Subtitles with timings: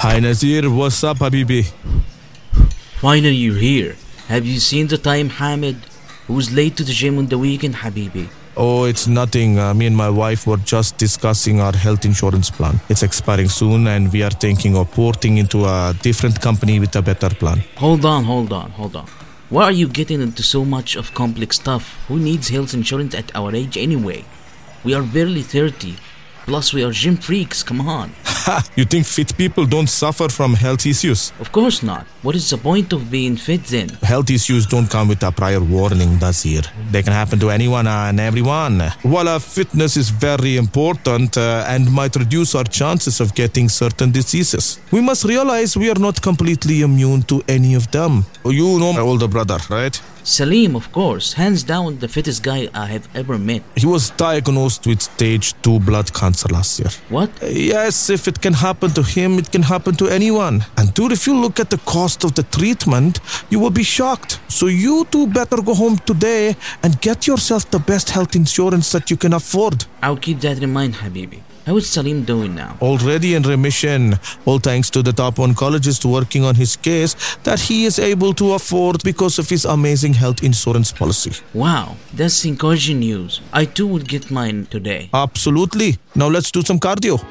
[0.00, 1.64] Hi Nazir, what's up, Habibi?
[3.00, 3.96] Finally, you're here.
[4.28, 5.74] Have you seen the time, Hamid?
[6.28, 8.28] Who's late to the gym on the weekend, Habibi?
[8.56, 9.58] Oh, it's nothing.
[9.58, 12.80] Uh, me and my wife were just discussing our health insurance plan.
[12.88, 17.02] It's expiring soon, and we are thinking of porting into a different company with a
[17.02, 17.64] better plan.
[17.78, 19.06] Hold on, hold on, hold on.
[19.50, 21.98] Why are you getting into so much of complex stuff?
[22.06, 24.24] Who needs health insurance at our age anyway?
[24.84, 25.96] We are barely 30.
[26.48, 28.10] Plus, we are gym freaks, come on.
[28.48, 28.62] Ha!
[28.76, 31.32] You think fit people don't suffer from health issues?
[31.40, 32.06] Of course not.
[32.22, 33.88] What is the point of being fit then?
[34.02, 36.62] Health issues don't come with a prior warning, Nazir.
[36.90, 38.80] They can happen to anyone and everyone.
[39.02, 44.10] While our fitness is very important uh, and might reduce our chances of getting certain
[44.12, 48.24] diseases, we must realize we are not completely immune to any of them.
[48.46, 50.00] You know my older brother, right?
[50.28, 53.62] Salim, of course, hands down the fittest guy I have ever met.
[53.76, 56.90] He was diagnosed with stage 2 blood cancer last year.
[57.08, 57.30] What?
[57.42, 60.66] Yes, if it can happen to him, it can happen to anyone.
[60.76, 64.38] And dude, if you look at the cost of the treatment, you will be shocked.
[64.48, 69.10] So you two better go home today and get yourself the best health insurance that
[69.10, 69.86] you can afford.
[70.02, 71.40] I'll keep that in mind, Habibi.
[71.68, 72.78] How is Salim doing now?
[72.80, 77.84] Already in remission, all thanks to the top oncologist working on his case that he
[77.84, 81.32] is able to afford because of his amazing health insurance policy.
[81.52, 83.42] Wow, that's encouraging news.
[83.52, 85.10] I too would get mine today.
[85.12, 85.98] Absolutely.
[86.14, 87.22] Now let's do some cardio.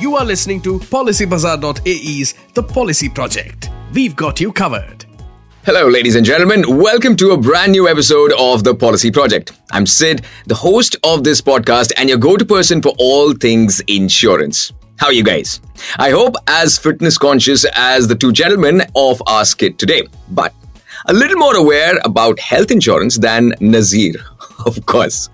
[0.00, 3.70] You are listening to PolicyBazaar.ae's The Policy Project.
[3.92, 5.07] We've got you covered.
[5.64, 6.64] Hello, ladies and gentlemen.
[6.78, 9.52] Welcome to a brand new episode of The Policy Project.
[9.70, 13.80] I'm Sid, the host of this podcast and your go to person for all things
[13.86, 14.72] insurance.
[14.96, 15.60] How are you guys?
[15.98, 20.54] I hope as fitness conscious as the two gentlemen of our skit today, but
[21.06, 24.14] a little more aware about health insurance than Nazir,
[24.66, 25.28] of course.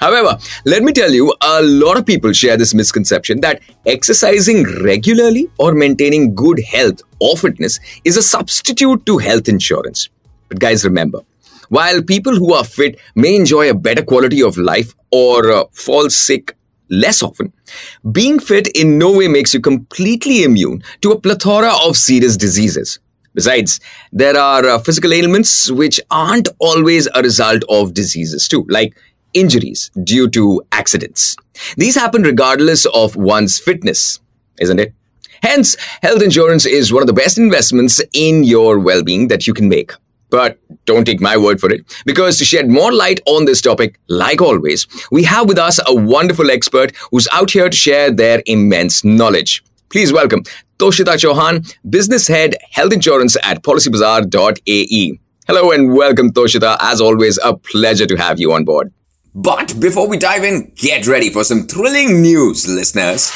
[0.00, 5.48] However, let me tell you, a lot of people share this misconception that exercising regularly
[5.58, 10.08] or maintaining good health or fitness is a substitute to health insurance.
[10.48, 11.20] But guys, remember,
[11.68, 16.10] while people who are fit may enjoy a better quality of life or uh, fall
[16.10, 16.56] sick
[16.88, 17.52] less often,
[18.12, 23.00] being fit in no way makes you completely immune to a plethora of serious diseases.
[23.34, 23.80] Besides,
[24.12, 28.96] there are uh, physical ailments which aren't always a result of diseases too, like
[29.32, 31.36] injuries due to accidents.
[31.76, 34.20] These happen regardless of one's fitness,
[34.60, 34.92] isn't it?
[35.42, 39.54] Hence, health insurance is one of the best investments in your well being that you
[39.54, 39.92] can make.
[40.28, 43.98] But don't take my word for it, because to shed more light on this topic,
[44.08, 48.42] like always, we have with us a wonderful expert who's out here to share their
[48.46, 49.62] immense knowledge.
[49.88, 50.42] Please welcome
[50.78, 55.20] Toshita Chauhan, Business Head Health Insurance at PolicyBazaar.ae.
[55.46, 56.76] Hello and welcome, Toshita.
[56.80, 58.92] As always, a pleasure to have you on board.
[59.38, 63.30] But before we dive in, get ready for some thrilling news, listeners.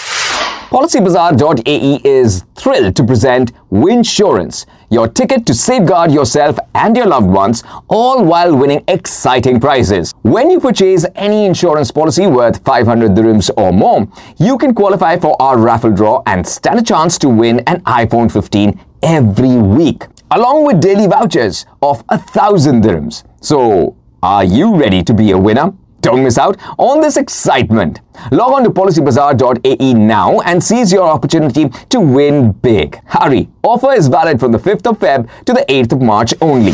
[0.70, 7.62] PolicyBazaar.ae is thrilled to present Winsurance, your ticket to safeguard yourself and your loved ones,
[7.88, 10.14] all while winning exciting prizes.
[10.22, 15.36] When you purchase any insurance policy worth 500 dirhams or more, you can qualify for
[15.38, 20.64] our raffle draw and stand a chance to win an iPhone 15 every week, along
[20.64, 23.22] with daily vouchers of a thousand dirhams.
[23.42, 25.74] So, are you ready to be a winner?
[26.00, 28.00] Don't miss out on this excitement.
[28.32, 33.00] Log on to policybazaar.ae now and seize your opportunity to win big.
[33.04, 33.48] Hurry!
[33.62, 36.72] Offer is valid from the 5th of Feb to the 8th of March only.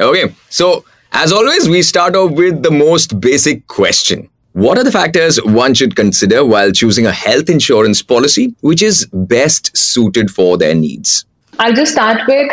[0.00, 4.28] Okay, so as always, we start off with the most basic question.
[4.52, 9.06] What are the factors one should consider while choosing a health insurance policy which is
[9.12, 11.24] best suited for their needs?
[11.58, 12.50] I'll just start with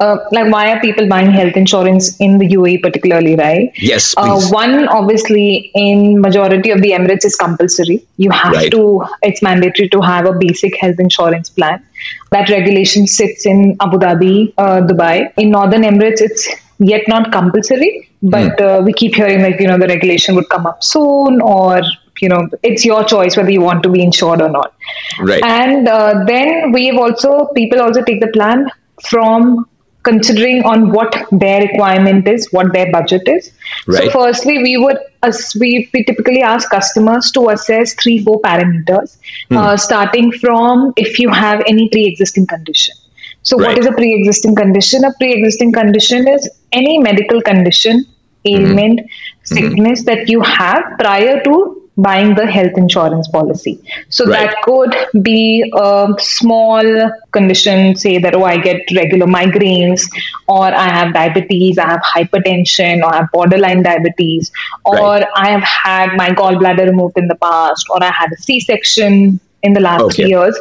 [0.00, 3.70] uh, like why are people buying health insurance in the UAE particularly, right?
[3.76, 8.04] Yes, Uh, one, obviously, in majority of the Emirates is compulsory.
[8.16, 8.70] You have Right.
[8.72, 9.04] to.
[9.22, 11.82] It's mandatory to have a basic health insurance plan.
[12.30, 15.32] That regulation sits in Abu Dhabi, uh, Dubai.
[15.36, 16.48] In Northern Emirates, it's
[16.78, 20.66] yet not compulsory, but uh, we keep hearing like you know the regulation would come
[20.66, 21.80] up soon, or
[22.20, 24.74] you know it's your choice whether you want to be insured or not.
[25.20, 25.42] Right.
[25.42, 28.66] And uh, then we've also people also take the plan
[29.08, 29.66] from
[30.08, 33.52] considering on what their requirement is, what their budget is.
[33.86, 34.10] Right.
[34.10, 39.18] So, firstly, we would as we, we typically ask customers to assess three four parameters,
[39.48, 39.56] hmm.
[39.56, 42.94] uh, starting from if you have any pre-existing condition.
[43.42, 43.68] So, Right.
[43.68, 45.04] what is a pre-existing condition?
[45.04, 48.54] A pre-existing condition is any medical condition, hmm.
[48.54, 49.54] ailment, hmm.
[49.54, 51.56] sickness that you have prior to
[51.96, 53.80] buying the health insurance policy.
[54.10, 54.50] So Right.
[54.50, 60.02] that could be a small condition, say that, oh, I get regular migraines,
[60.46, 64.50] or I have diabetes, I have hypertension, or I have borderline diabetes,
[64.84, 65.26] or Right.
[65.36, 69.40] I have had my gallbladder removed in the past, or I had a C section
[69.62, 70.22] in the last Okay.
[70.22, 70.58] three years.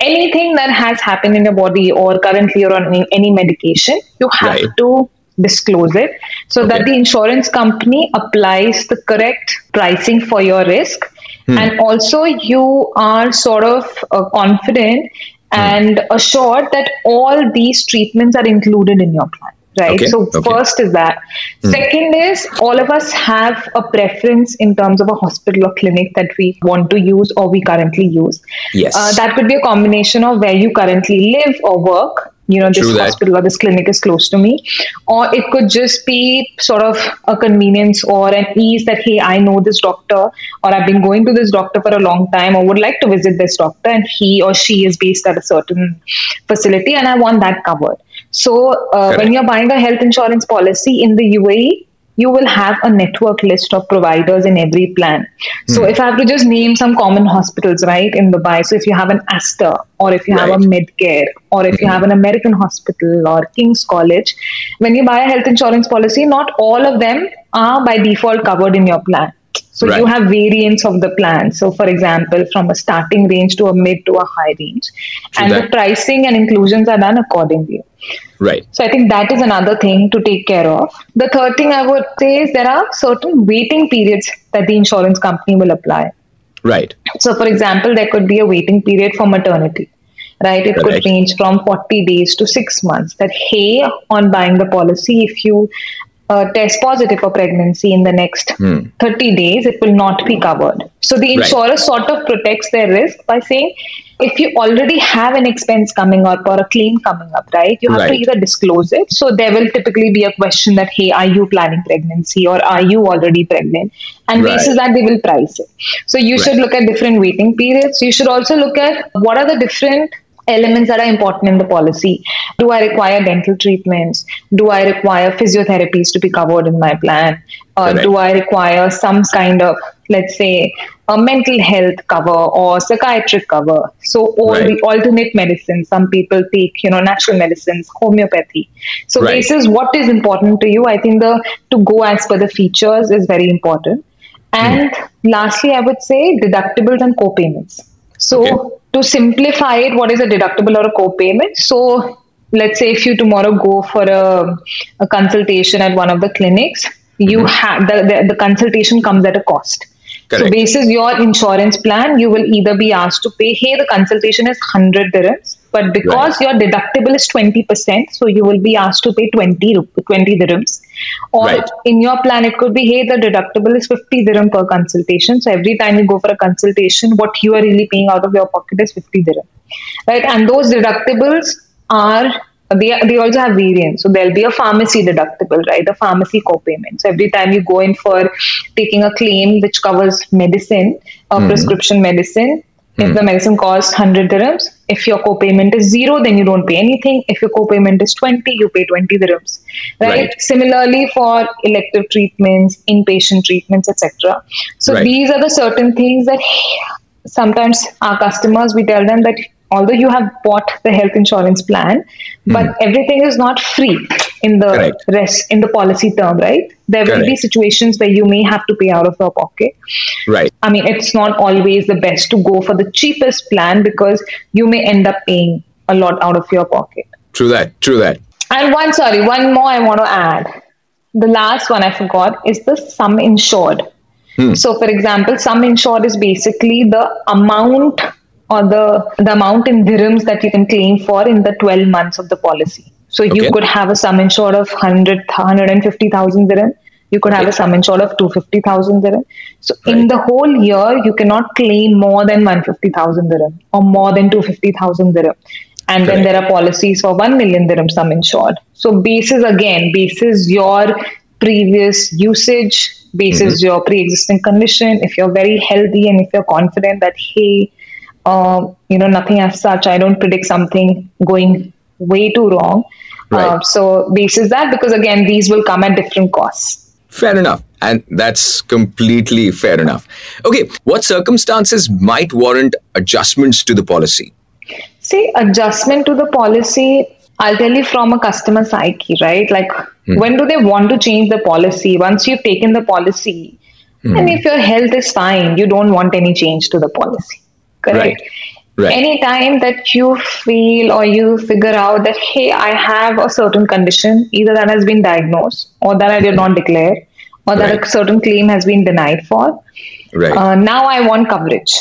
[0.00, 4.28] anything that has happened in your body or currently you're on any, any medication, you
[4.38, 4.64] have Right.
[4.78, 5.08] to
[5.40, 6.10] disclose it
[6.48, 11.04] so that the insurance company applies the correct pricing for your risk.
[11.46, 11.58] Hmm.
[11.58, 15.10] And also, you are sort of uh, confident
[15.52, 15.60] Hmm.
[15.60, 19.52] and assured that all these treatments are included in your plan.
[19.78, 19.92] Right.
[19.92, 20.38] Okay, So, okay.
[20.38, 20.44] Hmm.
[20.44, 21.18] first is that.
[21.64, 26.12] Second is all of us have a preference in terms of a hospital or clinic
[26.14, 28.40] that we want to use or we currently use.
[28.72, 28.94] Yes.
[28.96, 32.33] Uh, that could be a combination of where you currently live or work.
[32.46, 33.04] You know, this True that.
[33.04, 34.58] hospital or this clinic is close to me.
[35.06, 39.38] Or it could just be sort of a convenience or an ease that, hey, I
[39.38, 42.66] know this doctor or I've been going to this doctor for a long time or
[42.66, 46.00] would like to visit this doctor and he or she is based at a certain
[46.46, 47.96] facility and I want that covered.
[48.30, 52.76] So uh, when you're buying a health insurance policy in the UAE, you will have
[52.84, 55.26] a network list of providers in every plan.
[55.68, 55.90] So Hmm.
[55.90, 58.94] if I have to just name some common hospitals, right, in Dubai, so if you
[58.94, 62.52] have an Aster or if you have a Medcare or if you have an American
[62.52, 64.34] hospital or King's College,
[64.78, 68.76] when you buy a health insurance policy, not all of them are by default covered
[68.76, 69.32] in your plan.
[69.74, 71.50] So you have variants of the plan.
[71.50, 74.84] So for example, from a starting range to a mid to a high range.
[75.32, 75.62] True and that.
[75.62, 77.82] the pricing and inclusions are done accordingly.
[78.38, 78.66] Right.
[78.70, 80.94] So I think that is another thing to take care of.
[81.16, 85.18] The third thing I would say is there are certain waiting periods that the insurance
[85.18, 86.12] company will apply.
[86.62, 86.94] Right.
[87.18, 89.90] So, for example, there could be a waiting period for maternity,
[90.42, 90.66] right?
[90.66, 91.02] It Correct.
[91.02, 93.14] could range from 40 days to six months.
[93.16, 95.68] That, hey, on buying the policy, if you
[96.30, 98.52] uh, test positive for pregnancy in the next
[99.00, 100.82] 30 days, it will not be covered.
[101.00, 101.40] So, the Hmm.
[101.40, 101.46] Right.
[101.52, 103.74] insurer sort of protects their risk by saying,
[104.20, 107.90] if you already have an expense coming up or a claim coming up, right, you
[107.90, 109.12] have to either disclose it.
[109.12, 112.82] So, there will typically be a question that, hey, are you planning pregnancy or are
[112.82, 113.92] you already pregnant?
[114.28, 114.56] And Right.
[114.56, 115.66] basis that they will price it.
[116.06, 118.00] So you should look at different waiting periods.
[118.00, 120.10] You should also look at what are the different
[120.48, 122.22] elements that are important in the policy.
[122.58, 124.24] Do I require dental treatments?
[124.54, 127.42] Do I require physiotherapies to be covered in my plan?
[127.76, 128.02] Uh, Correct.
[128.04, 129.76] do I require some kind of,
[130.08, 130.72] let's say,
[131.08, 133.90] a mental health cover or psychiatric cover?
[134.02, 134.66] So all Right.
[134.66, 135.88] the alternate medicines.
[135.88, 138.70] Some people take, you know, natural medicines, homeopathy.
[139.08, 139.44] So Right.
[139.50, 140.84] is what is important to you.
[140.84, 141.42] I think the
[141.72, 144.04] to go as per the features is very important.
[144.52, 144.90] And
[145.24, 147.80] lastly, I would say deductibles and co-payments.
[148.18, 148.76] So Okay.
[148.94, 151.56] to simplify it, what is a deductible or a co-payment?
[151.56, 152.18] So
[152.52, 154.56] let's say if you tomorrow go for a,
[155.00, 156.84] a consultation at one of the clinics,
[157.18, 157.46] you mm-hmm.
[157.46, 159.86] have the, the, the consultation comes at a cost.
[160.30, 160.52] So Correct.
[160.52, 164.58] basis your insurance plan, you will either be asked to pay, hey, the consultation is
[164.74, 169.28] 100 dirhams, but because your deductible is 20%, so you will be asked to pay
[169.30, 169.74] 20,
[170.06, 170.80] 20 dirhams.
[171.32, 171.70] Or Right.
[171.84, 175.40] in your plan, it could be, hey, the deductible is 50 dirham per consultation.
[175.40, 178.34] So every time you go for a consultation, what you are really paying out of
[178.34, 179.46] your pocket is 50 dirham.
[180.06, 180.24] Right.
[180.24, 181.54] And those deductibles
[181.90, 182.32] are
[182.74, 184.02] they, they also have variants.
[184.02, 185.86] So there'll be a pharmacy deductible, right?
[185.88, 187.00] A pharmacy co-payment.
[187.00, 188.30] So every time you go in for
[188.76, 190.98] taking a claim which covers medicine
[191.30, 191.48] or hmm.
[191.48, 192.62] prescription medicine,
[192.96, 193.14] if hmm.
[193.14, 197.24] the medicine costs 100 dirhams, if your co-payment is zero, then you don't pay anything.
[197.26, 199.60] If your co-payment is 20, you pay 20 dirhams,
[200.00, 200.08] right?
[200.08, 200.34] Right.
[200.38, 204.44] Similarly for elective treatments, inpatient treatments, etc.
[204.78, 205.04] So Right.
[205.04, 206.40] these are the certain things that
[207.26, 209.38] sometimes our customers we tell them that
[209.70, 212.04] although you have bought the health insurance plan
[212.46, 212.72] but hmm.
[212.80, 213.96] everything is not free
[214.46, 214.76] in the Hmm.
[214.76, 215.04] Correct.
[215.16, 218.74] rest in the policy term right there will be situations where you may have to
[218.82, 219.72] pay out of your pocket
[220.36, 220.52] Right.
[220.68, 224.24] i mean it's not always the best to go for the cheapest plan because
[224.60, 225.54] you may end up paying
[225.94, 227.72] a lot out of your pocket True that.
[227.86, 228.18] True that.
[228.58, 230.52] and one sorry one more i want to add
[231.26, 233.82] the last one i forgot is the sum insured
[234.60, 237.02] so for example sum insured is basically the
[237.34, 238.00] amount
[238.54, 238.84] or the
[239.26, 242.38] the amount in dirhams that you can claim for in the 12 months of the
[242.48, 242.84] policy
[243.14, 246.72] so you could have a sum insured of 100 150000 dirham.
[247.12, 249.22] You could have a sum insured of 250000 dirham.
[249.60, 254.30] So in the whole year you cannot claim more than 150000 dirham or more than
[254.30, 255.36] 250000 dirham.
[255.86, 258.56] And then there are policies for 1 million dirham sum insured.
[258.72, 260.96] So basis again basis your
[261.38, 262.76] previous usage
[263.14, 264.98] basis your pre-existing condition.
[265.02, 267.70] If you're very healthy and if you're confident that hey
[268.26, 271.73] uh, you know nothing as such i don't predict something going
[272.06, 272.84] way too wrong
[273.32, 273.64] uh, Right.
[273.64, 276.84] so basis that because again these will come at different costs
[277.14, 277.62] Fair enough.
[277.80, 280.08] And that's completely fair enough.
[280.44, 280.68] Okay.
[280.82, 284.32] What circumstances might warrant adjustments to the policy?
[284.98, 287.06] See, adjustment to the policy,
[287.38, 289.48] I'll tell you from a customer psyche, right?
[289.48, 289.70] Like,
[290.06, 291.96] when do they want to change the policy?
[291.98, 293.60] Once you've taken the policy,
[294.02, 297.40] and if your health is fine, you don't want any change to the policy,
[297.80, 298.20] correct?
[298.20, 298.30] Right.
[298.76, 298.92] Right.
[298.92, 304.28] Anytime that you feel or you figure out that, hey, I have a certain condition,
[304.32, 306.96] either that has been diagnosed or that I did not declare
[307.46, 307.84] or that Right.
[307.84, 309.60] a certain claim has been denied for,
[310.12, 310.36] Right.
[310.36, 311.72] uh, now I want coverage,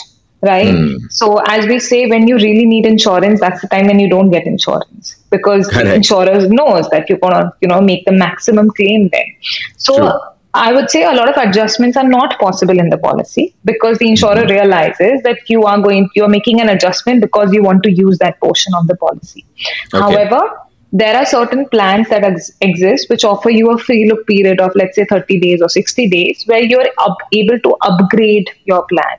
[0.44, 0.70] right?
[0.70, 0.98] Hmm.
[1.10, 4.30] So, as we say, when you really need insurance, that's the time when you don't
[4.30, 5.96] get insurance because the Correct.
[5.96, 9.26] insurers knows that you're gonna, you know, make the maximum claim then.
[9.78, 10.12] So, True.
[10.56, 14.08] I would say a lot of adjustments are not possible in the policy because the
[14.08, 14.52] insurer mm-hmm.
[14.52, 18.20] realizes that you are going, you are making an adjustment because you want to use
[18.20, 19.46] that portion of the policy.
[19.94, 20.00] Okay.
[20.00, 20.42] However,
[20.92, 24.72] there are certain plans that ex- exist which offer you a free look period of
[24.76, 29.18] let's say 30 days or 60 days where you're up, able to upgrade your plan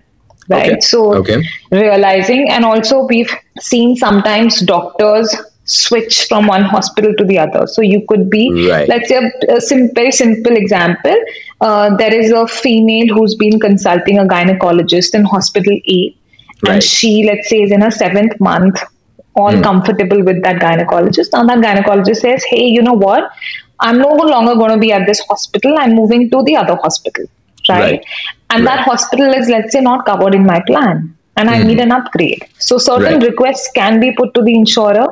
[0.49, 0.81] right Okay.
[0.81, 1.43] so Okay.
[1.73, 5.35] realizing and also we've seen sometimes doctors
[5.65, 7.67] switch from one hospital to the other.
[7.67, 8.89] So you could be Right.
[8.89, 11.17] let's say a, a sim- very simple example
[11.61, 16.15] uh, there is a female who's been consulting a gynecologist in hospital a
[16.63, 16.75] Right.
[16.75, 18.83] and she let's say is in her seventh month
[19.37, 21.33] all comfortable with that gynecologist.
[21.33, 23.31] Now that gynecologist says hey you know what?
[23.81, 25.75] I'm no longer going to be at this hospital.
[25.79, 27.25] I'm moving to the other hospital.
[27.69, 28.05] Right, Right.
[28.51, 31.91] and that hospital is let's say not covered in my plan and i need an
[31.93, 32.45] upgrade.
[32.59, 33.23] So certain Right.
[33.31, 35.07] requests can be put to the insurer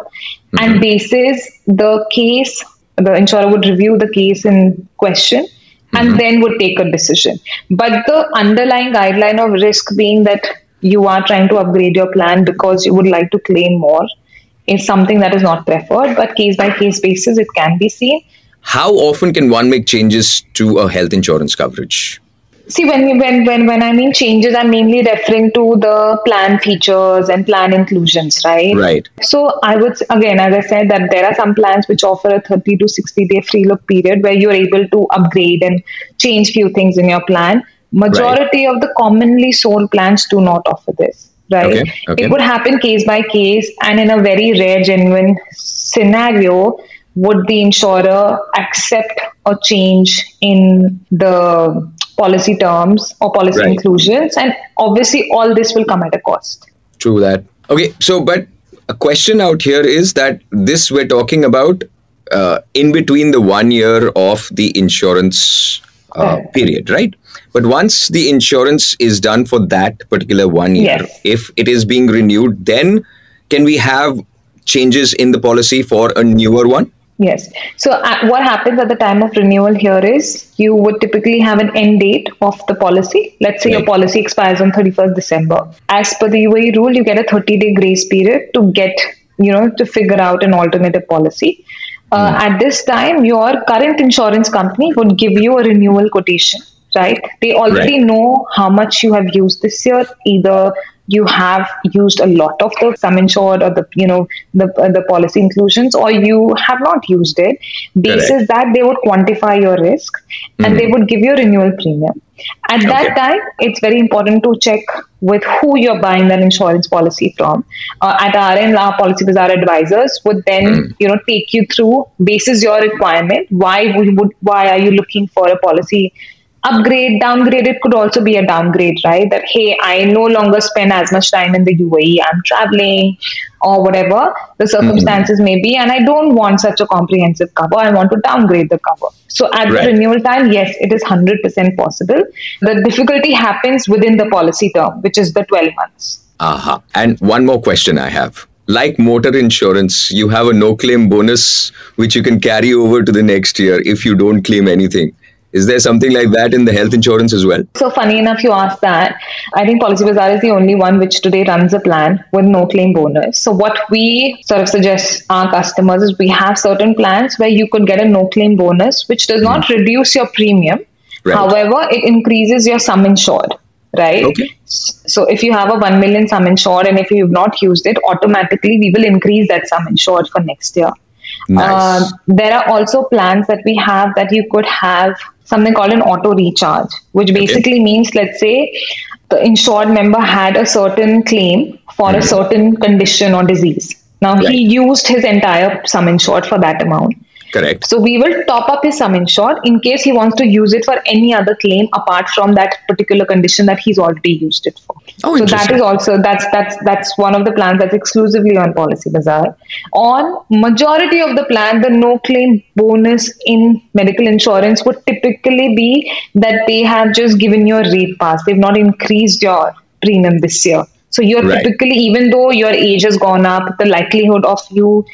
[0.60, 0.80] and mm-hmm.
[0.80, 2.64] basis the case
[2.96, 5.46] the insurer would review the case in question
[5.94, 6.16] and mm-hmm.
[6.18, 7.38] then would take a decision.
[7.70, 10.46] But the underlying guideline of risk being that
[10.80, 14.06] you are trying to upgrade your plan because you would like to claim more
[14.66, 18.22] is something that is not preferred but case by case basis it can be seen.
[18.60, 22.21] How often can one make changes to a health insurance coverage?
[22.68, 27.28] See, when when when when I mean changes, I'm mainly referring to the plan features
[27.28, 28.74] and plan inclusions, right?
[28.76, 29.08] Right.
[29.20, 32.40] So I would again, as I said, that there are some plans which offer a
[32.40, 35.82] 30 to 60 day free look period where you're able to upgrade and
[36.18, 37.62] change few things in your plan.
[37.90, 41.30] Majority of the commonly sold plans do not offer this.
[41.50, 41.66] Right.
[41.66, 42.24] Okay, okay.
[42.24, 46.78] It would happen case by case, and in a very rare, genuine scenario,
[47.14, 53.70] would the insurer accept a change in the policy terms or policy Right.
[53.72, 54.36] inclusions?
[54.36, 56.70] And obviously, all this will come at a cost.
[56.98, 57.44] True that.
[57.70, 58.46] Okay, so but
[58.88, 61.84] a question out here is that this we're talking about
[62.30, 65.80] uh, in between the one year of the insurance
[66.14, 67.14] uh, period, right?
[67.52, 71.20] But once the insurance is done for that particular one year, Yes.
[71.24, 73.04] if it is being renewed, then
[73.50, 74.18] can we have
[74.64, 76.90] changes in the policy for a newer one?
[77.24, 77.42] Yes.
[77.76, 81.58] So uh, what happens at the time of renewal here is you would typically have
[81.60, 83.36] an end date of the policy.
[83.40, 85.60] Let's say your policy expires on 31st December.
[85.88, 88.96] As per the UAE rule, you get a 30 day grace period to get,
[89.38, 91.64] you know, to figure out an alternative policy.
[92.10, 96.60] Uh, At this time, your current insurance company would give you a renewal quotation,
[96.96, 97.20] right?
[97.40, 98.06] They already Right.
[98.10, 100.04] know how much you have used this year.
[100.26, 100.74] Either
[101.06, 104.90] you have used a lot of the sum insured or the you know the uh,
[104.90, 107.58] the policy inclusions, or you have not used it.
[108.00, 110.14] Basis that they would quantify your risk
[110.64, 112.20] and they would give you a renewal premium.
[112.70, 114.80] At that time, it's very important to check
[115.20, 117.64] with who you're buying that insurance policy from.
[118.00, 122.04] Uh, at our end, our policy bazaar advisors would then you know take you through
[122.22, 123.46] basis your requirement.
[123.50, 126.12] Why we would why are you looking for a policy
[126.64, 127.66] upgrade, downgrade?
[127.66, 129.28] It could also be a downgrade, right?
[129.30, 132.18] That hey, I no longer spend as much time in the UAE.
[132.22, 133.16] I'm traveling
[133.60, 134.66] or whatever the mm-hmm.
[134.66, 137.76] circumstances may be, and I don't want such a comprehensive cover.
[137.76, 139.08] I want to downgrade the cover.
[139.28, 139.84] So at Right.
[139.84, 142.22] the renewal time, yes, it is hundred percent possible.
[142.60, 146.20] The difficulty happens within the policy term, which is the twelve months.
[146.40, 146.82] Aha.
[146.94, 148.46] And one more question I have.
[148.66, 153.12] Like motor insurance, you have a no claim bonus which you can carry over to
[153.12, 155.12] the next year if you don't claim anything.
[155.52, 157.62] Is there something like that in the health insurance as well?
[157.76, 159.20] So funny enough, you asked that.
[159.54, 162.66] I think Policy Bazaar is the only one which today runs a plan with no
[162.66, 163.38] claim bonus.
[163.38, 167.68] So what we sort of suggest our customers is we have certain plans where you
[167.68, 170.80] could get a no claim bonus, which does not reduce your premium.
[171.24, 171.36] Right.
[171.36, 173.54] However, it increases your sum insured.
[173.94, 174.24] Right.
[174.24, 174.56] Okay.
[174.64, 177.98] So if you have a one million sum insured and if you've not used it,
[178.08, 180.90] automatically we will increase that sum insured for next year.
[181.48, 182.02] Nice.
[182.02, 186.02] Um, there are also plans that we have that you could have something called an
[186.02, 188.72] auto recharge, which basically means, let's say,
[189.30, 192.22] the insured member had a certain claim for a mm-hmm.
[192.22, 194.02] certain condition or disease.
[194.20, 194.48] Now Right.
[194.50, 197.14] he used his entire sum insured for that amount.
[197.52, 197.86] Correct.
[197.86, 200.86] So we will top up his sum insured in case he wants to use it
[200.86, 204.96] for any other claim apart from that particular condition that he's already used it for.
[205.24, 208.72] Oh, so that is also that's that's that's one of the plans that's exclusively on
[208.72, 209.54] Policy Bazaar.
[209.92, 216.10] On majority of the plan, the no claim bonus in medical insurance would typically be
[216.34, 218.42] that they have just given you a rate pass.
[218.46, 220.84] They've not increased your premium this year.
[221.10, 221.62] So you're Right.
[221.62, 225.04] typically, even though your age has gone up, the likelihood of you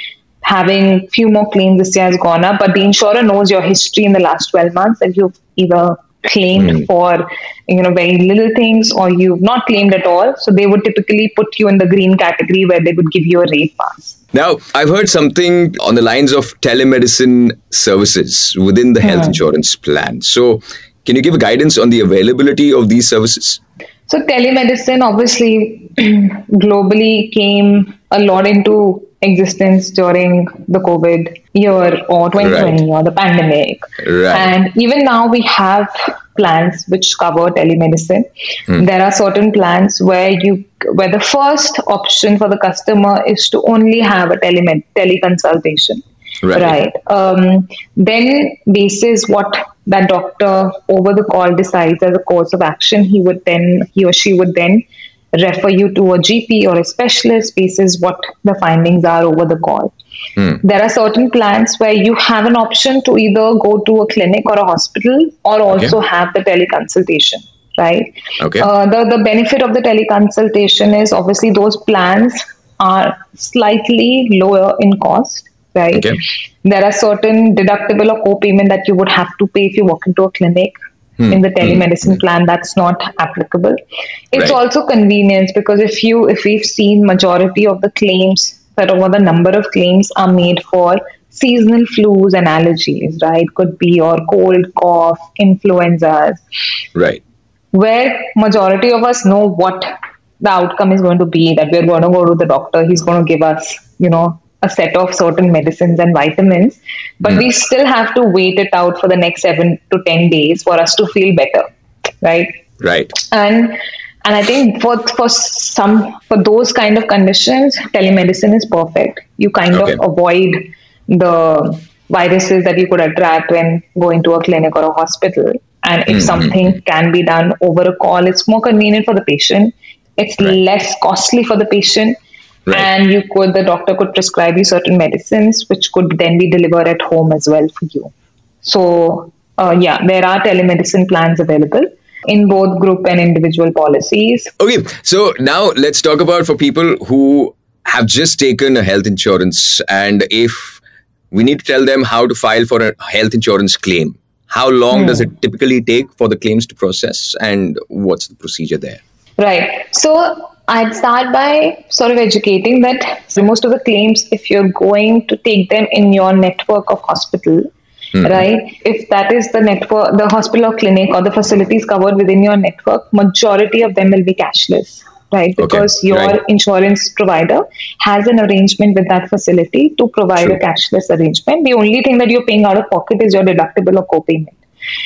[0.49, 4.05] having few more claims this year has gone up, but the insurer knows your history
[4.05, 6.85] in the last 12 months that you've either claimed hmm.
[6.85, 7.31] for
[7.69, 11.33] you know very little things or you've not claimed at all so they would typically
[11.37, 14.59] put you in the green category where they would give you a rate pass Now,
[14.79, 19.31] I've heard something on the lines of telemedicine services within the health hmm.
[19.31, 20.21] insurance plan.
[20.21, 20.61] So,
[21.07, 23.61] can you give a guidance on the availability of these services?
[24.09, 25.91] So telemedicine obviously
[26.65, 33.81] globally came a lot into existence during the COVID year or 2020 or the pandemic.
[34.07, 34.37] Right.
[34.37, 35.89] And even now we have
[36.37, 38.25] plans which cover telemedicine.
[38.67, 43.63] There are certain plans where you where the first option for the customer is to
[43.63, 46.03] only have a telemed teleconsultation.
[46.43, 46.93] Right.
[47.09, 49.53] Um, then, basis what
[49.89, 54.05] that doctor over the call decides as a course of action, he would then he
[54.05, 54.85] or she would then
[55.33, 59.57] refer you to a GP or a specialist basis what the findings are over the
[59.59, 59.93] call.
[60.63, 64.45] There are certain plans where you have an option to either go to a clinic
[64.47, 67.47] or a hospital or also have the teleconsultation.
[67.77, 68.13] Right.
[68.41, 68.61] Okay.
[68.61, 72.35] Uh, the the benefit of the teleconsultation is obviously those plans
[72.81, 75.49] are slightly lower in cost.
[75.75, 75.95] Right.
[75.95, 76.19] Okay.
[76.65, 80.07] There are certain deductible or co-payment that you would have to pay if you walk
[80.09, 80.75] into a clinic.
[81.19, 81.33] Hmm.
[81.33, 82.21] In the telemedicine hmm.
[82.21, 83.75] plan, that's not applicable.
[84.33, 84.59] It's Right.
[84.59, 88.45] also convenience because if you if we've seen majority of the claims
[88.77, 93.47] that over the number of claims are made for seasonal flus and allergies, right?
[93.55, 96.39] Could be your cold, cough, influenzas,
[96.95, 97.23] Right.
[97.71, 99.85] where majority of us know what
[100.41, 103.03] the outcome is going to be that we're going to go to the doctor he's
[103.03, 106.81] going to give us you know a set of certain medicines and vitamins
[107.21, 107.51] but we hmm.
[107.51, 110.95] still have to wait it out for the next 7 to 10 days for us
[110.97, 111.65] to feel better
[112.23, 112.49] right?
[112.81, 113.11] Right.
[113.33, 113.77] and
[114.25, 115.95] and i think for for some
[116.29, 119.21] for those kind of conditions telemedicine is perfect.
[119.37, 119.93] You kind Okay.
[119.95, 120.57] of avoid
[121.09, 121.35] the
[122.11, 125.53] viruses that you could attract when going to a clinic or a hospital.
[125.85, 129.15] And if hmm, hmm, something can be done over a call it's more convenient for
[129.15, 129.75] the patient.
[130.17, 130.55] It's Right.
[130.69, 132.17] less costly for the patient
[132.67, 132.77] Right.
[132.77, 136.89] and you could the doctor could prescribe you certain medicines which could then be delivered
[136.89, 138.13] at home as well for you
[138.61, 141.87] so uh, yeah there are telemedicine plans available
[142.27, 147.55] in both group and individual policies Okay, so now let's talk about for people who
[147.87, 150.79] have just taken a health insurance and if
[151.31, 154.19] we need to tell them how to file for a health insurance claim.
[154.47, 158.79] How long does it typically take for the claims to process and what's the procedure
[158.79, 159.01] there?
[159.37, 159.95] Right.
[159.95, 165.27] So I'd start by sort of educating that most of the claims, if you're going
[165.29, 167.63] to take them in your network of hospital,
[168.13, 168.27] hmm.
[168.27, 168.77] right?
[168.85, 172.59] If that is the network, the hospital or clinic or the facilities covered within your
[172.59, 175.05] network, majority of them will be cashless.
[175.31, 176.41] Right, Okay, because your right.
[176.49, 177.61] insurance provider
[178.01, 180.57] has an arrangement with that facility to provide True.
[180.57, 181.67] a cashless arrangement.
[181.67, 184.58] The only thing that you're paying out of pocket is your deductible or co-payment.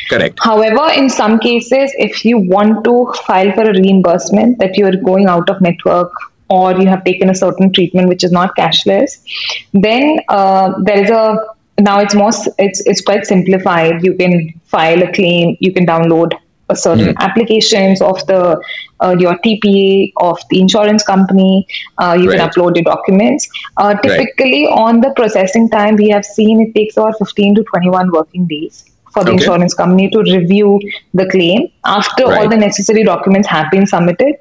[0.08, 0.38] Correct.
[0.42, 5.26] However, in some cases, if you want to file for a reimbursement that you're going
[5.26, 6.12] out of network
[6.48, 9.22] or you have taken a certain treatment which is not cashless,
[9.72, 11.38] then uh, there is a
[11.80, 14.04] now it's more it's it's quite simplified.
[14.04, 16.32] You can file a claim, you can download
[16.68, 18.62] a certain applications of the
[19.00, 21.66] uh, your TPA of the insurance company.
[21.98, 22.38] Uh, you Right.
[22.38, 23.48] can upload your documents.
[23.76, 28.10] Uh, typically, on the processing time, we have seen it takes about 15 to 21
[28.12, 29.44] working days for the Okay.
[29.44, 30.80] insurance company to review
[31.14, 31.68] the claim.
[31.84, 32.44] After all Right.
[32.44, 32.50] Hmm.
[32.50, 34.34] the necessary documents have been submitted,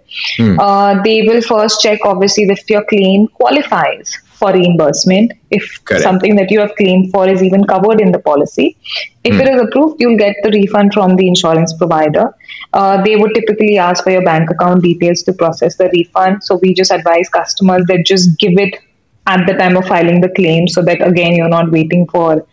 [0.66, 6.04] uh, they will first check, obviously, if your claim qualifies for reimbursement, if Correct.
[6.04, 8.76] something that you have claimed for is even covered in the policy.
[9.24, 9.42] If Hmm.
[9.42, 12.34] it is approved, you'll get the refund from the insurance provider.
[12.74, 16.44] Uh, they would typically ask for your bank account details to process the refund.
[16.44, 18.80] So we just advise customers that just give it
[19.28, 22.44] at the time of filing the claim so that again you're not waiting for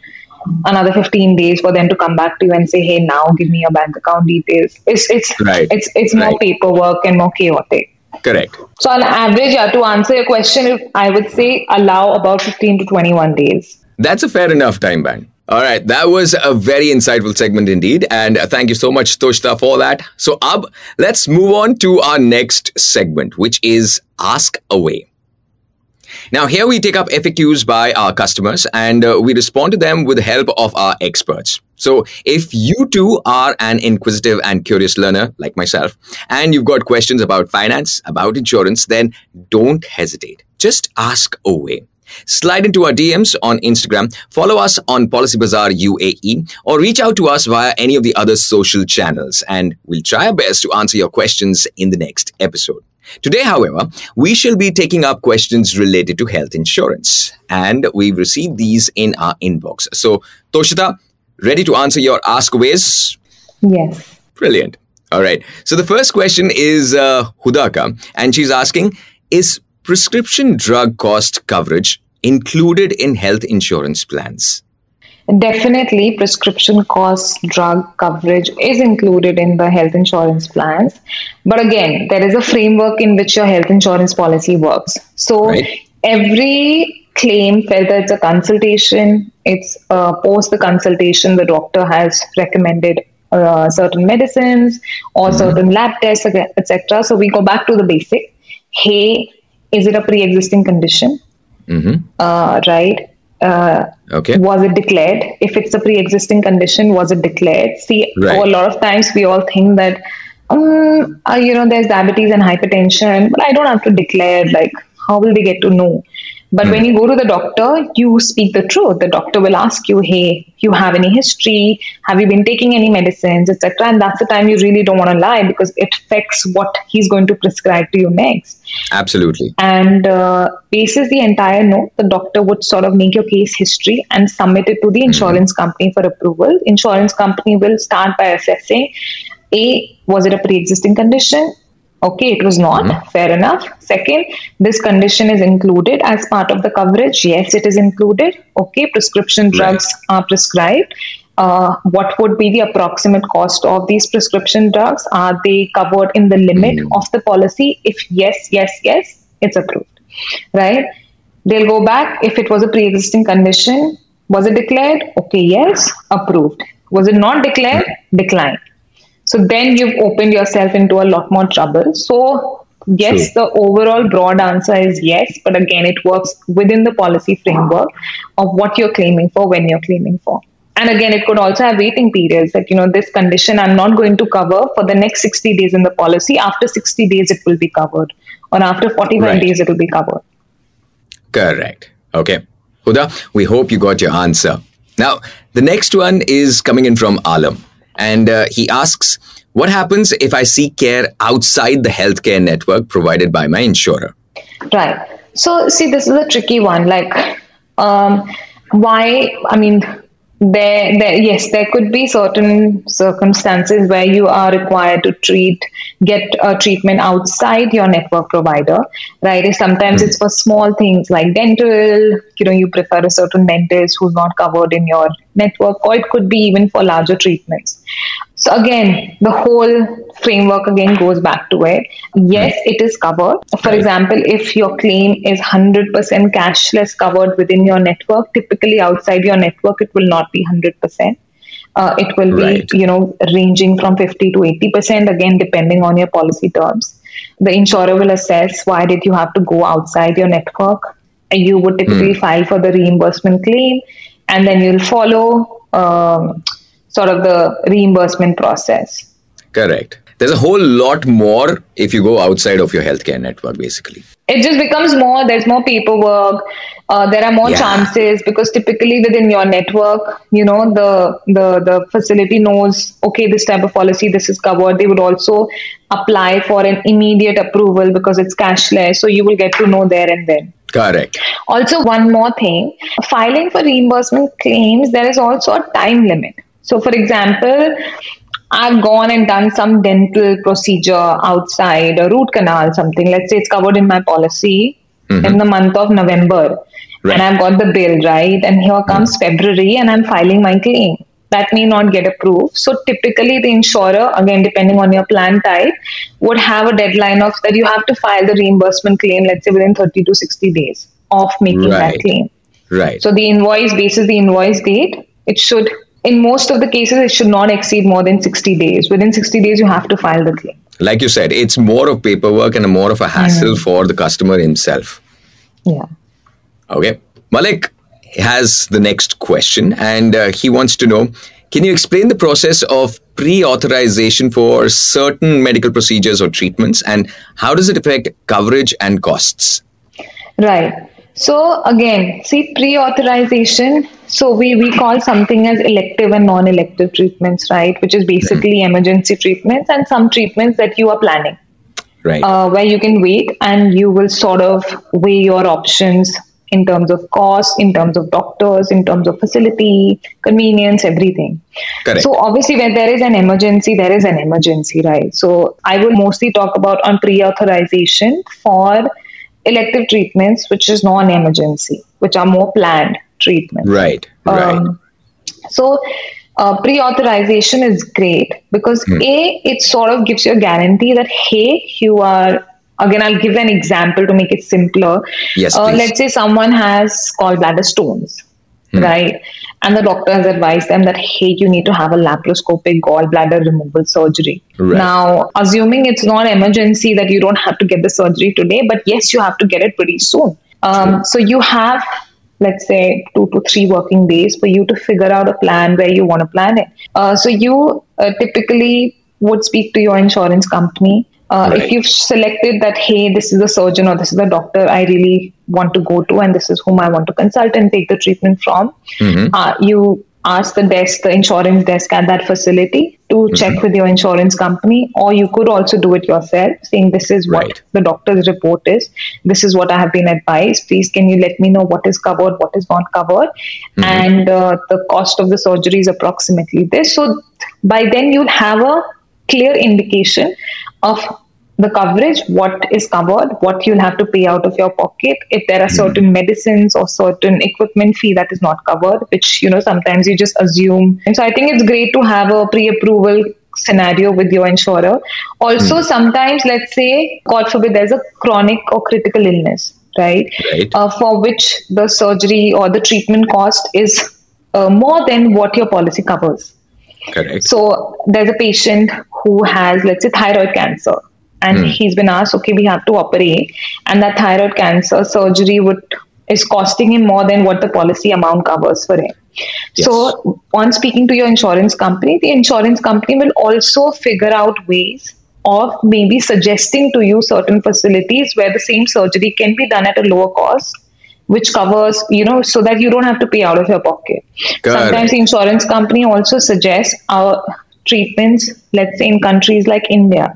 [0.67, 3.49] another 15 days for them to come back to you and say hey now give
[3.49, 5.69] me your bank account details it's it's Right.
[5.71, 6.41] it's it's more Right.
[6.41, 8.57] paperwork and more chaotic Correct.
[8.81, 12.85] so on average yeah to answer your question i would say allow about 15 to
[12.87, 13.75] 21 days
[14.07, 15.27] That's a fair enough time band.
[15.49, 19.15] All right, that was a very insightful segment indeed, and uh, thank you so much,
[19.19, 20.03] Toshita, for that.
[20.19, 20.67] So, Ab,
[20.99, 25.08] let's move on to our next segment, which is Ask Away.
[26.33, 30.05] Now, here we take up FAQs by our customers and uh, we respond to them
[30.05, 31.61] with the help of our experts.
[31.77, 35.97] So, if you too are an inquisitive and curious learner like myself,
[36.29, 39.15] and you've got questions about finance, about insurance, then
[39.51, 40.43] don't hesitate.
[40.59, 41.83] Just ask away.
[42.27, 47.17] Slide into our DMs on Instagram, follow us on Policy Bazaar UAE, or reach out
[47.17, 50.73] to us via any of the other social channels, and we'll try our best to
[50.73, 52.83] answer your questions in the next episode.
[53.23, 58.57] Today, however, we shall be taking up questions related to health insurance, and we've received
[58.57, 59.87] these in our inbox.
[59.95, 60.99] So, Toshita,
[61.43, 63.17] ready to answer your askaways?
[63.61, 64.21] Yes.
[64.35, 64.77] Brilliant.
[65.11, 65.43] All right.
[65.65, 68.97] So, the first question is uh, Hudaka, and she's asking
[69.31, 74.63] Is prescription drug cost coverage included in health insurance plans?
[75.37, 80.99] Definitely, prescription cost drug coverage is included in the health insurance plans.
[81.45, 84.97] But again, there is a framework in which your health insurance policy works.
[85.17, 85.81] So, Right.
[86.03, 93.01] every claim, whether it's a consultation, it's uh, post the consultation, the doctor has recommended
[93.31, 94.81] uh, certain medicines
[95.15, 97.03] or certain lab tests, etc.
[97.03, 98.35] So, we go back to the basic.
[98.71, 99.31] Hey,
[99.73, 101.21] is it a pre existing condition?
[102.19, 103.11] Uh, right?
[103.41, 104.37] Uh, Okay.
[104.39, 108.39] was it declared if it's a pre-existing condition was it declared see Right.
[108.45, 110.01] a lot of times we all think that
[110.51, 114.73] um uh, you know there's diabetes and hypertension but i don't have to declare like
[115.07, 116.03] how will they get to know
[116.51, 119.89] but when you go to the doctor you speak the truth the doctor will ask
[119.89, 124.19] you hey you have any history have you been taking any medicines etc and that's
[124.19, 127.35] the time you really don't want to lie because it affects what he's going to
[127.35, 128.59] prescribe to you next
[128.93, 129.55] Absolutely.
[129.59, 134.05] and uh, bases the entire note, the doctor would sort of make your case history
[134.11, 136.59] and submit it to the insurance company for approval.
[136.67, 138.93] Insurance company will start by assessing:
[139.53, 141.55] a was it a pre-existing condition?
[142.03, 142.85] Okay, it was not.
[142.85, 143.09] Mm-hmm.
[143.11, 143.67] Fair enough.
[143.81, 144.27] Second,
[144.61, 147.25] this condition is included as part of the coverage.
[147.25, 148.43] Yes, it is included.
[148.61, 150.95] Okay, prescription drugs are prescribed.
[151.39, 155.07] Uh, what would be the approximate cost of these prescription drugs?
[155.13, 156.93] Are they covered in the limit mm-hmm.
[156.95, 157.81] of the policy?
[157.85, 160.01] If yes, yes, yes, it's approved.
[160.53, 160.85] Right?
[161.45, 162.23] They'll go back.
[162.23, 165.05] If it was a pre existing condition, was it declared?
[165.17, 166.63] Okay, yes, approved.
[166.91, 167.85] Was it not declared?
[167.85, 168.17] Mm-hmm.
[168.17, 168.59] Declined.
[169.29, 171.95] So then you've opened yourself into a lot more trouble.
[171.95, 177.35] So, yes, the overall broad answer is yes, but again, it works within the policy
[177.45, 177.89] framework
[178.39, 180.41] of what you're claiming for when you're claiming for.
[180.77, 183.99] And again, it could also have waiting periods that, you know, this condition I'm not
[183.99, 186.39] going to cover for the next 60 days in the policy.
[186.39, 188.15] After 60 days, it will be covered.
[188.51, 189.41] Or after 45 Right.
[189.43, 190.23] days, it will be covered.
[191.33, 191.91] Correct.
[192.15, 192.47] Okay.
[192.87, 194.61] Huda, we hope you got your answer.
[194.97, 195.21] Now,
[195.53, 197.63] the next one is coming in from Alam.
[197.99, 199.19] And uh, he asks,
[199.53, 204.15] What happens if I seek care outside the healthcare network provided by my insurer?
[204.73, 205.21] Right.
[205.35, 206.87] So, see, this is a tricky one.
[206.87, 207.13] Like,
[207.77, 208.29] um,
[208.71, 209.37] why?
[209.49, 209.83] I mean,
[210.41, 215.61] there, there, yes, there could be certain circumstances where you are required to treat,
[216.05, 218.79] get a treatment outside your network provider,
[219.23, 219.53] right?
[219.55, 221.69] Sometimes it's for small things like dental.
[221.69, 225.09] You know, you prefer a certain dentist who's not covered in your
[225.39, 227.83] network, or it could be even for larger treatments.
[228.35, 229.87] So again, the whole
[230.23, 231.87] framework again goes back to it.
[232.15, 233.39] Yes, it is covered.
[233.63, 239.37] For example, if your claim is 100% cashless covered within your network, typically outside your
[239.37, 241.19] network, it will not be 100%.
[241.77, 242.73] Uh, it will be, Right.
[242.73, 247.01] you know, ranging from 50 to 80%, again, depending on your policy terms.
[247.41, 250.97] The insurer will assess why did you have to go outside your network.
[251.33, 253.81] You would typically file for the reimbursement claim,
[254.29, 256.43] and then you'll follow um,
[256.89, 259.15] sort of the reimbursement process.
[259.53, 259.99] Correct.
[260.19, 264.03] There's a whole lot more if you go outside of your healthcare network, basically.
[264.27, 266.43] It just becomes more, there's more paperwork,
[266.89, 267.59] uh, there are more Yeah.
[267.59, 273.45] chances because typically within your network, you know, the, the, the facility knows, okay, this
[273.45, 274.79] type of policy, this is covered.
[274.79, 275.49] They would also
[275.91, 278.97] apply for an immediate approval because it's cashless.
[278.97, 280.53] So you will get to know there and then.
[280.73, 281.19] Correct.
[281.47, 282.77] Also, one more thing
[283.09, 286.35] filing for reimbursement claims, there is also a time limit.
[286.63, 287.77] So, for example,
[288.51, 293.11] I've gone and done some dental procedure outside, a root canal, something.
[293.11, 294.79] Let's say it's covered in my policy
[295.09, 295.25] mm-hmm.
[295.25, 296.59] in the month of November.
[297.03, 297.15] Right.
[297.15, 298.43] And I've got the bill, right?
[298.45, 298.91] And here mm-hmm.
[298.91, 300.97] comes February, and I'm filing my claim.
[301.31, 302.57] That may not get approved.
[302.57, 305.75] So typically, the insurer, again, depending on your plan type,
[306.21, 309.51] would have a deadline of that you have to file the reimbursement claim, let's say
[309.51, 311.79] within 30 to 60 days of making Right.
[311.79, 312.31] that claim.
[312.71, 313.03] Right.
[313.03, 315.71] So the invoice basis the invoice date, it should
[316.05, 318.91] in most of the cases it should not exceed more than 60 days.
[318.91, 320.57] Within 60 days you have to file the claim.
[320.81, 323.63] like you said, it's more of paperwork and more of a hassle hmm.
[323.63, 325.01] for the customer himself.
[325.65, 325.87] Yeah.
[326.71, 327.01] Okay.
[327.31, 327.73] Malik
[328.19, 331.09] has the next question and uh, he wants to know
[331.51, 337.11] Can you explain the process of pre authorization for certain medical procedures or treatments and
[337.37, 339.63] how does it affect coverage and costs?
[340.39, 340.89] Right.
[341.15, 343.89] So again, see pre-authorization.
[344.07, 347.81] So we, we call something as elective and non-elective treatments, right?
[347.83, 351.37] Which is basically emergency treatments and some treatments that you are planning.
[352.05, 352.23] Right.
[352.23, 356.17] uh, where you can wait and you will sort of weigh your options
[356.51, 361.41] in terms of cost, in terms of doctors, in terms of facility, convenience, everything.
[361.85, 362.03] Correct.
[362.03, 365.15] So obviously, when there is an emergency, there is an emergency, right?
[365.15, 368.91] So I will mostly talk about on pre-authorization for
[369.45, 373.69] elective treatments, which is non-emergency, which are more planned treatments.
[373.69, 374.07] right.
[374.25, 374.55] Right.
[374.57, 374.79] Um,
[375.49, 375.79] so
[376.37, 379.03] uh, pre-authorization is great because Hmm.
[379.03, 382.47] a it sort of gives you a guarantee that hey you are
[382.81, 385.01] again i'll give an example to make it simpler.
[385.37, 388.25] Yes, uh, let's say someone has gallbladder stones
[388.73, 388.81] Hmm.
[388.81, 389.23] right?
[389.63, 393.39] And the doctor has advised them that hey you need to have a laparoscopic gallbladder
[393.45, 394.43] removal surgery.
[394.59, 394.77] Right.
[394.77, 398.83] now assuming it's not emergency that you don't have to get the surgery today but
[398.85, 400.37] yes you have to get it pretty soon.
[400.63, 401.83] Um, so you have
[402.41, 405.93] let's say two to three working days for you to figure out a plan where
[405.93, 406.69] you want to plan it.
[406.95, 411.63] Uh, so you uh, typically would speak to your insurance company uh, Right.
[411.63, 414.85] if you've selected that hey this is the surgeon or this is the doctor i
[414.85, 417.89] really want to go to and this is whom i want to consult and take
[417.89, 419.27] the treatment from Mm-hmm.
[419.35, 423.35] uh, you ask the desk the insurance desk at that facility to Mm-hmm.
[423.41, 427.29] check with your insurance company or you could also do it yourself saying this is
[427.35, 427.63] what Right.
[427.73, 428.91] the doctor's report is
[429.25, 431.99] this is what i have been advised please can you let me know what is
[432.11, 433.85] covered what is not covered Mm-hmm.
[433.85, 437.09] and uh, the cost of the surgery is approximately this so
[437.63, 438.77] by then you'll have a
[439.29, 440.35] clear indication
[440.83, 440.99] of
[441.59, 445.43] the coverage, what is covered, what you'll have to pay out of your pocket, if
[445.49, 449.59] there are certain medicines or certain equipment fee that is not covered, which you know
[449.59, 451.01] sometimes you just assume.
[451.05, 453.25] And so I think it's great to have a pre-approval
[453.57, 455.01] scenario with your insurer.
[455.41, 460.33] Also, sometimes let's say, God forbid, there's a chronic or critical illness, right?
[460.53, 460.71] Right.
[460.73, 464.17] Uh, for which the surgery or the treatment cost is
[464.55, 466.55] uh, more than what your policy covers.
[467.13, 467.45] Correct.
[467.45, 468.91] So there's a patient
[469.23, 470.95] who has, let's say, thyroid cancer,
[471.43, 471.65] and hmm.
[471.65, 473.55] he's been asked, okay, we have to operate,
[473.87, 475.83] and that thyroid cancer surgery would
[476.29, 479.15] is costing him more than what the policy amount covers for him.
[479.75, 485.15] So, on speaking to your insurance company, the insurance company will also figure out ways
[485.45, 489.97] of maybe suggesting to you certain facilities where the same surgery can be done at
[489.97, 490.77] a lower cost
[491.29, 494.25] which covers you know so that you don't have to pay out of your pocket.
[494.63, 494.81] Correct.
[494.81, 497.45] sometimes the insurance company also suggests our
[497.93, 500.27] treatments let's say in countries like india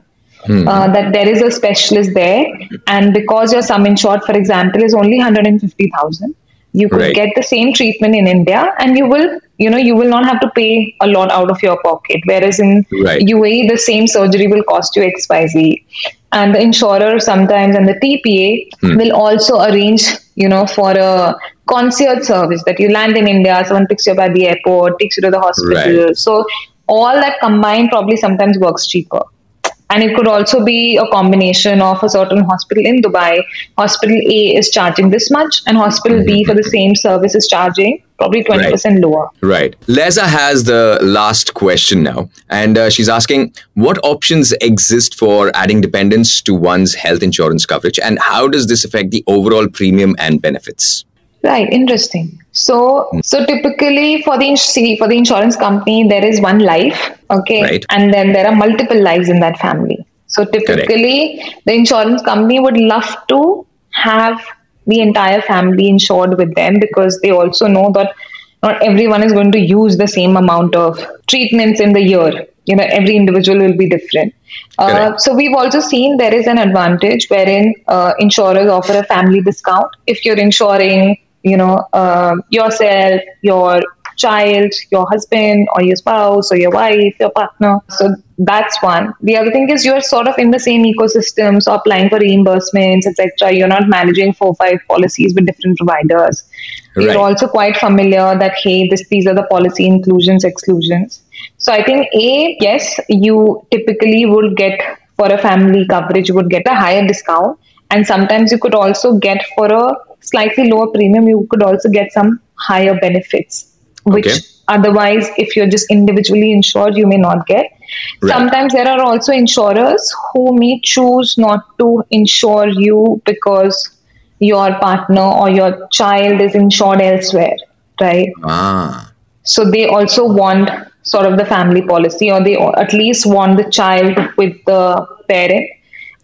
[0.67, 2.45] uh, that there is a specialist there
[2.87, 6.35] and because your sum insured for example is only 150000
[6.81, 7.15] you could Right.
[7.15, 9.29] get the same treatment in india and you will
[9.65, 10.71] you know you will not have to pay
[11.07, 12.71] a lot out of your pocket whereas in
[13.07, 13.23] Right.
[13.35, 15.85] UAE the same surgery will cost you XYZ
[16.33, 18.97] and the insurer sometimes and the TPA Hmm.
[19.01, 20.05] will also arrange
[20.43, 21.35] you know for a
[21.73, 25.17] concierge service that you land in India someone picks you up at the airport takes
[25.19, 26.17] you to the hospital Right.
[26.27, 26.45] so
[26.99, 29.23] all that combined probably sometimes works cheaper
[29.93, 33.43] and it could also be a combination of a certain hospital in Dubai.
[33.77, 38.03] Hospital A is charging this much, and hospital B for the same service is charging
[38.17, 39.29] probably 20% lower.
[39.41, 39.79] Right.
[39.87, 45.81] Leza has the last question now, and uh, she's asking what options exist for adding
[45.81, 50.41] dependents to one's health insurance coverage, and how does this affect the overall premium and
[50.41, 51.05] benefits?
[51.43, 52.42] Right, interesting.
[52.53, 57.63] So, so typically for the see, for the insurance company, there is one life, okay,
[57.63, 57.85] Right.
[57.91, 60.05] and then there are multiple lives in that family.
[60.27, 64.41] So typically, the insurance company would love to have
[64.87, 68.15] the entire family insured with them because they also know that
[68.63, 72.47] not everyone is going to use the same amount of treatments in the year.
[72.67, 74.35] You know, every individual will be different.
[74.79, 79.41] Uh, so we've also seen there is an advantage wherein uh, insurers offer a family
[79.41, 83.83] discount if you're insuring, you know, uh, yourself, your
[84.17, 87.79] child, your husband, or your spouse, or your wife, your partner.
[87.89, 89.15] So that's one.
[89.23, 93.07] The other thing is you're sort of in the same ecosystem, so applying for reimbursements,
[93.07, 93.53] etc.
[93.53, 96.45] You're not managing four, five policies with different providers.
[96.95, 97.05] Right.
[97.05, 101.23] You're also quite familiar that hey, this these are the policy inclusions, exclusions.
[101.59, 104.81] So I think a yes, you typically would get
[105.17, 107.59] for a family coverage you would get a higher discount,
[107.91, 112.13] and sometimes you could also get for a slightly lower premium you could also get
[112.13, 114.39] some higher benefits, which Okay.
[114.69, 117.67] otherwise if you're just individually insured you may not get.
[118.23, 118.33] Right.
[118.33, 123.91] Sometimes there are also insurers who may choose not to insure you because
[124.39, 127.57] your partner or your child is insured elsewhere,
[128.01, 128.29] right?
[128.45, 129.13] Ah,
[129.45, 130.71] So they also want
[131.03, 135.69] sort of the family policy, or they at least want the child with the parent.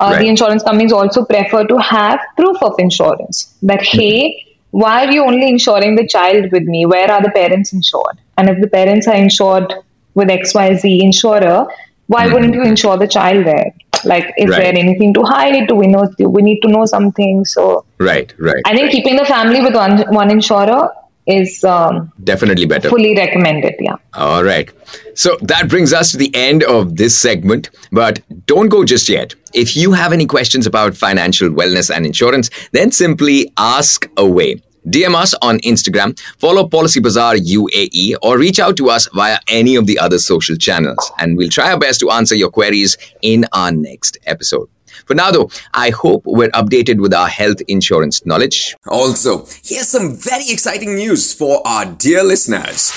[0.00, 0.20] Uh, Right.
[0.20, 5.24] The insurance companies also prefer to have proof of insurance that, hey, why are you
[5.24, 6.86] only insuring the child with me?
[6.86, 8.18] Where are the parents insured?
[8.36, 9.74] And if the parents are insured
[10.14, 11.66] with XYZ insurer,
[12.06, 13.72] why wouldn't you insure the child there?
[14.04, 14.62] Like, is Right.
[14.62, 15.66] there anything to hide?
[15.68, 16.04] Do we know?
[16.36, 17.44] We need to know something?
[17.44, 18.62] So Right, right.
[18.64, 20.82] I think keeping the family with one one insurer
[21.26, 22.88] is um, Definitely better.
[22.88, 23.74] fully recommended.
[23.88, 23.96] Yeah.
[24.18, 24.68] All right.
[25.14, 29.32] So that brings us to the end of this segment, but don't go just yet.
[29.54, 34.60] If you have any questions about financial wellness and insurance, then simply ask away.
[34.88, 39.76] DM us on Instagram, follow Policy Bazaar UAE, or reach out to us via any
[39.76, 43.44] of the other social channels, and we'll try our best to answer your queries in
[43.52, 44.68] our next episode.
[45.06, 48.74] For now, though, I hope we're updated with our health insurance knowledge.
[48.88, 52.92] Also, here's some very exciting news for our dear listeners.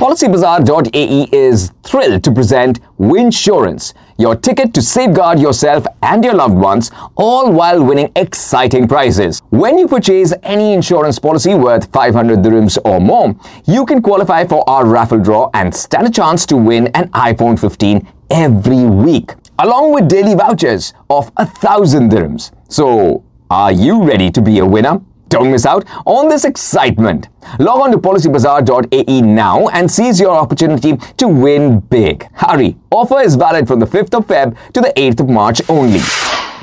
[0.00, 6.90] PolicyBazaar.ae is thrilled to present Winsurance, your ticket to safeguard yourself and your loved ones,
[7.16, 9.42] all while winning exciting prizes.
[9.50, 13.36] When you purchase any insurance policy worth 500 dirhams or more,
[13.66, 17.60] you can qualify for our raffle draw and stand a chance to win an iPhone
[17.60, 22.52] 15 every week, along with daily vouchers of a thousand dirhams.
[22.70, 25.02] So, are you ready to be a winner?
[25.30, 27.28] Don't miss out on this excitement.
[27.60, 32.28] Log on to policybazaar.ae now and seize your opportunity to win big.
[32.32, 32.76] Hurry!
[32.90, 36.00] Offer is valid from the 5th of Feb to the 8th of March only.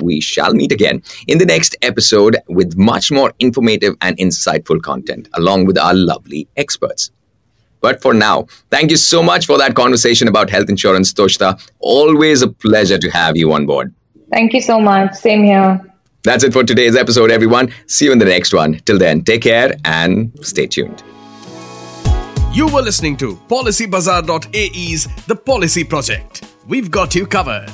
[0.01, 5.29] we shall meet again in the next episode with much more informative and insightful content,
[5.33, 7.09] along with our lovely experts.
[7.79, 11.57] But for now, thank you so much for that conversation about health insurance, Toshita.
[11.79, 13.93] Always a pleasure to have you on board.
[14.29, 15.13] Thank you so much.
[15.15, 15.79] Same here.
[16.27, 17.73] That's it for today's episode, everyone.
[17.85, 18.81] See you in the next one.
[18.83, 21.01] Till then, take care and stay tuned.
[22.51, 26.43] You were listening to PolicyBazaar.ae's The Policy Project.
[26.67, 27.71] We've got you covered.